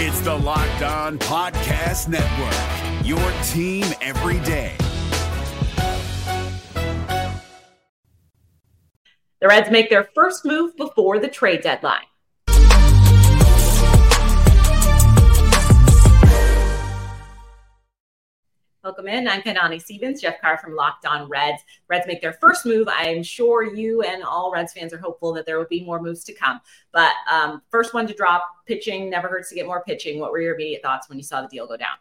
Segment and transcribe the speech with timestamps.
[0.00, 3.18] It's the Locked On Podcast Network, your
[3.48, 4.76] team every day.
[9.40, 12.04] The Reds make their first move before the trade deadline.
[18.84, 19.26] Welcome in.
[19.26, 21.62] I'm Kainani Stevens, Jeff Carr from Locked On Reds.
[21.88, 22.86] Reds make their first move.
[22.88, 26.22] I'm sure you and all Reds fans are hopeful that there will be more moves
[26.24, 26.60] to come.
[26.92, 30.20] But um, first one to drop pitching never hurts to get more pitching.
[30.20, 31.96] What were your immediate thoughts when you saw the deal go down?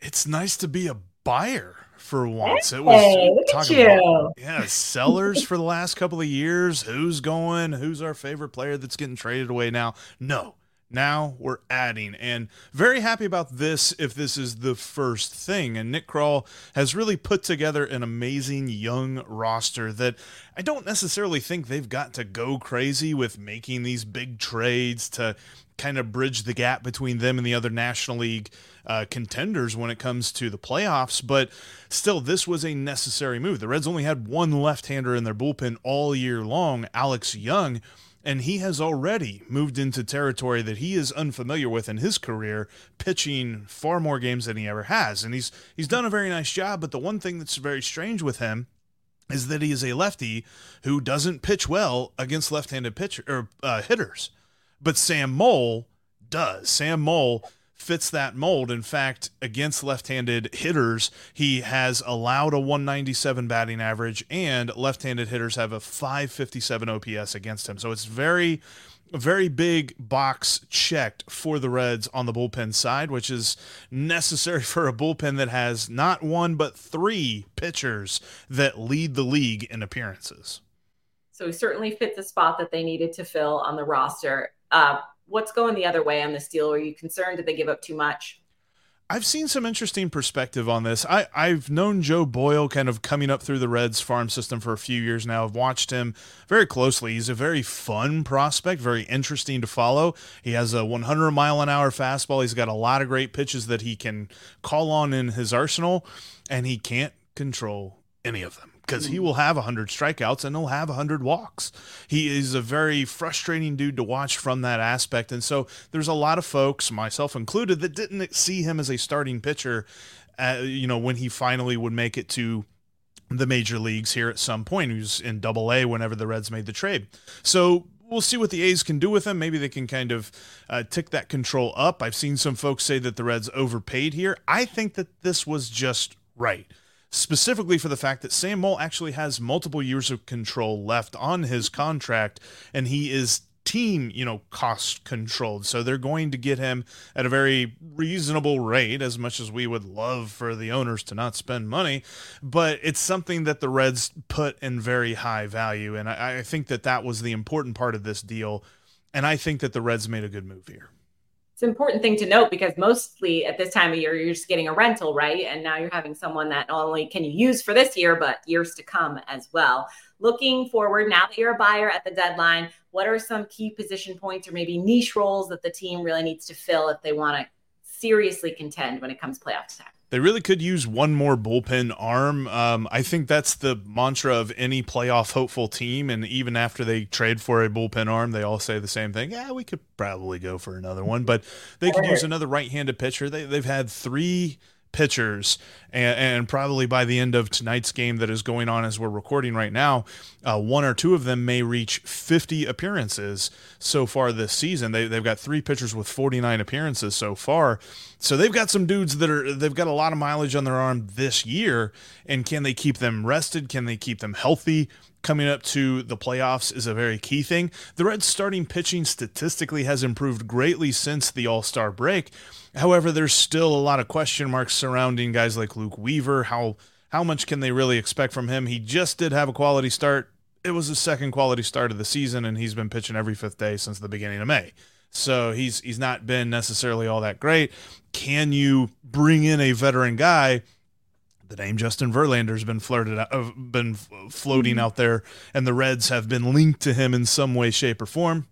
[0.00, 2.70] It's nice to be a buyer for once.
[2.70, 3.86] Hey, it was talking you.
[3.86, 6.82] about yeah, sellers for the last couple of years.
[6.82, 7.72] Who's going?
[7.72, 9.94] Who's our favorite player that's getting traded away now?
[10.20, 10.54] No.
[10.88, 15.76] Now we're adding and very happy about this if this is the first thing.
[15.76, 20.16] And Nick Krall has really put together an amazing young roster that
[20.56, 25.34] I don't necessarily think they've got to go crazy with making these big trades to
[25.76, 28.48] kind of bridge the gap between them and the other National League
[28.86, 31.24] uh, contenders when it comes to the playoffs.
[31.24, 31.50] But
[31.88, 33.60] still, this was a necessary move.
[33.60, 37.80] The Reds only had one left hander in their bullpen all year long, Alex Young.
[38.26, 42.68] And he has already moved into territory that he is unfamiliar with in his career,
[42.98, 45.22] pitching far more games than he ever has.
[45.22, 46.80] And he's he's done a very nice job.
[46.80, 48.66] But the one thing that's very strange with him
[49.30, 50.44] is that he is a lefty
[50.82, 54.30] who doesn't pitch well against left-handed pitcher or uh, hitters.
[54.82, 55.86] But Sam Moll
[56.28, 56.68] does.
[56.68, 58.70] Sam Moll fits that mold.
[58.70, 65.56] In fact, against left-handed hitters, he has allowed a 197 batting average, and left-handed hitters
[65.56, 67.78] have a 557 OPS against him.
[67.78, 68.60] So it's very,
[69.12, 73.56] very big box checked for the Reds on the bullpen side, which is
[73.90, 79.64] necessary for a bullpen that has not one but three pitchers that lead the league
[79.64, 80.62] in appearances.
[81.32, 84.52] So he certainly fit the spot that they needed to fill on the roster.
[84.70, 86.72] Uh, what's going the other way on this deal?
[86.72, 87.36] Are you concerned?
[87.36, 88.40] Did they give up too much?
[89.08, 91.06] I've seen some interesting perspective on this.
[91.06, 94.72] I, I've known Joe Boyle kind of coming up through the Reds farm system for
[94.72, 95.44] a few years now.
[95.44, 96.12] I've watched him
[96.48, 97.12] very closely.
[97.12, 100.16] He's a very fun prospect, very interesting to follow.
[100.42, 102.42] He has a 100 mile an hour fastball.
[102.42, 104.28] He's got a lot of great pitches that he can
[104.62, 106.04] call on in his arsenal,
[106.50, 110.68] and he can't control any of them because he will have 100 strikeouts and he'll
[110.68, 111.72] have 100 walks.
[112.06, 115.32] He is a very frustrating dude to watch from that aspect.
[115.32, 118.96] And so there's a lot of folks, myself included, that didn't see him as a
[118.96, 119.86] starting pitcher,
[120.38, 122.64] uh, you know, when he finally would make it to
[123.28, 124.92] the major leagues here at some point.
[124.92, 127.08] He was in double A whenever the Reds made the trade.
[127.42, 129.38] So we'll see what the A's can do with him.
[129.38, 130.30] Maybe they can kind of
[130.70, 132.02] uh, tick that control up.
[132.02, 134.36] I've seen some folks say that the Reds overpaid here.
[134.46, 136.66] I think that this was just right
[137.16, 141.44] specifically for the fact that Sam Moll actually has multiple years of control left on
[141.44, 142.40] his contract,
[142.74, 145.66] and he is team, you know, cost controlled.
[145.66, 146.84] So they're going to get him
[147.14, 151.14] at a very reasonable rate, as much as we would love for the owners to
[151.14, 152.02] not spend money.
[152.42, 155.96] But it's something that the Reds put in very high value.
[155.96, 158.64] And I, I think that that was the important part of this deal.
[159.12, 160.90] And I think that the Reds made a good move here
[161.56, 164.46] it's an important thing to note because mostly at this time of year you're just
[164.46, 165.46] getting a rental right?
[165.46, 168.40] And now you're having someone that not only can you use for this year but
[168.44, 169.88] years to come as well.
[170.18, 174.18] Looking forward now that you're a buyer at the deadline what are some key position
[174.18, 177.38] points or maybe niche roles that the team really needs to fill if they want
[177.38, 177.46] to
[177.82, 182.46] seriously contend when it comes playoff time they really could use one more bullpen arm.
[182.48, 186.10] Um, I think that's the mantra of any playoff hopeful team.
[186.10, 189.32] And even after they trade for a bullpen arm, they all say the same thing.
[189.32, 191.42] Yeah, we could probably go for another one, but
[191.80, 193.28] they could use another right handed pitcher.
[193.28, 194.58] They, they've had three
[194.96, 195.58] pitchers,
[195.92, 199.10] and, and, probably by the end of tonight's game that is going on as we're
[199.10, 200.06] recording right now,
[200.42, 204.92] uh, one or two of them may reach 50 appearances so far this season.
[204.92, 207.78] They, they've got three pitchers with 49 appearances so far,
[208.18, 210.76] so they've got some dudes that are they've got a lot of mileage on their
[210.76, 211.92] arm this year.
[212.24, 213.68] And can they keep them rested?
[213.68, 214.88] Can they keep them healthy?
[215.26, 217.70] Coming up to the playoffs is a very key thing.
[217.96, 222.30] The Reds starting pitching statistically has improved greatly since the All Star break.
[222.76, 226.44] However, there's still a lot of question marks surrounding guys like Luke Weaver.
[226.44, 226.76] How
[227.08, 228.66] how much can they really expect from him?
[228.66, 230.30] He just did have a quality start.
[230.64, 233.58] It was his second quality start of the season, and he's been pitching every fifth
[233.58, 234.72] day since the beginning of May.
[235.10, 237.72] So he's he's not been necessarily all that great.
[238.12, 240.62] Can you bring in a veteran guy
[241.48, 244.80] the name Justin Verlander's been flirted out, uh, been floating mm-hmm.
[244.80, 245.22] out there,
[245.54, 248.46] and the Reds have been linked to him in some way, shape, or form.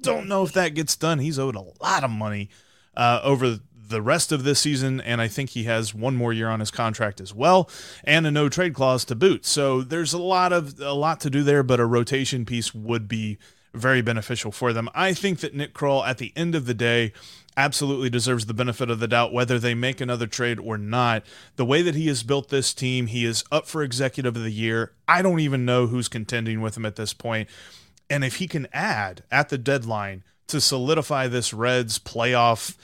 [0.00, 1.18] Don't know if that gets done.
[1.18, 2.50] He's owed a lot of money
[2.96, 3.58] uh, over
[3.88, 6.70] the rest of this season, and I think he has one more year on his
[6.70, 7.70] contract as well,
[8.04, 9.46] and a no trade clause to boot.
[9.46, 13.08] So there's a lot of a lot to do there, but a rotation piece would
[13.08, 13.38] be
[13.78, 14.88] very beneficial for them.
[14.94, 17.12] I think that Nick Krall, at the end of the day,
[17.56, 21.24] absolutely deserves the benefit of the doubt whether they make another trade or not.
[21.56, 24.50] The way that he has built this team, he is up for executive of the
[24.50, 24.92] year.
[25.08, 27.48] I don't even know who's contending with him at this point.
[28.08, 32.76] And if he can add at the deadline to solidify this Reds playoff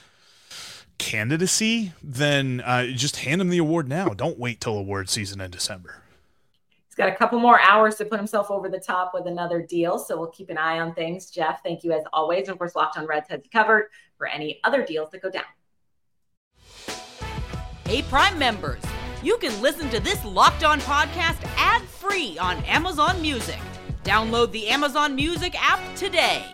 [0.97, 4.09] candidacy, then uh, just hand him the award now.
[4.09, 6.03] Don't wait till award season in December.
[6.95, 9.99] He's got a couple more hours to put himself over the top with another deal.
[9.99, 11.29] So we'll keep an eye on things.
[11.29, 12.47] Jeff, thank you as always.
[12.47, 15.29] And of course, Locked on Reds has you covered for any other deals that go
[15.29, 15.43] down.
[17.85, 18.81] Hey, Prime members,
[19.21, 23.59] you can listen to this Locked On podcast ad free on Amazon Music.
[24.05, 26.45] Download the Amazon Music app today.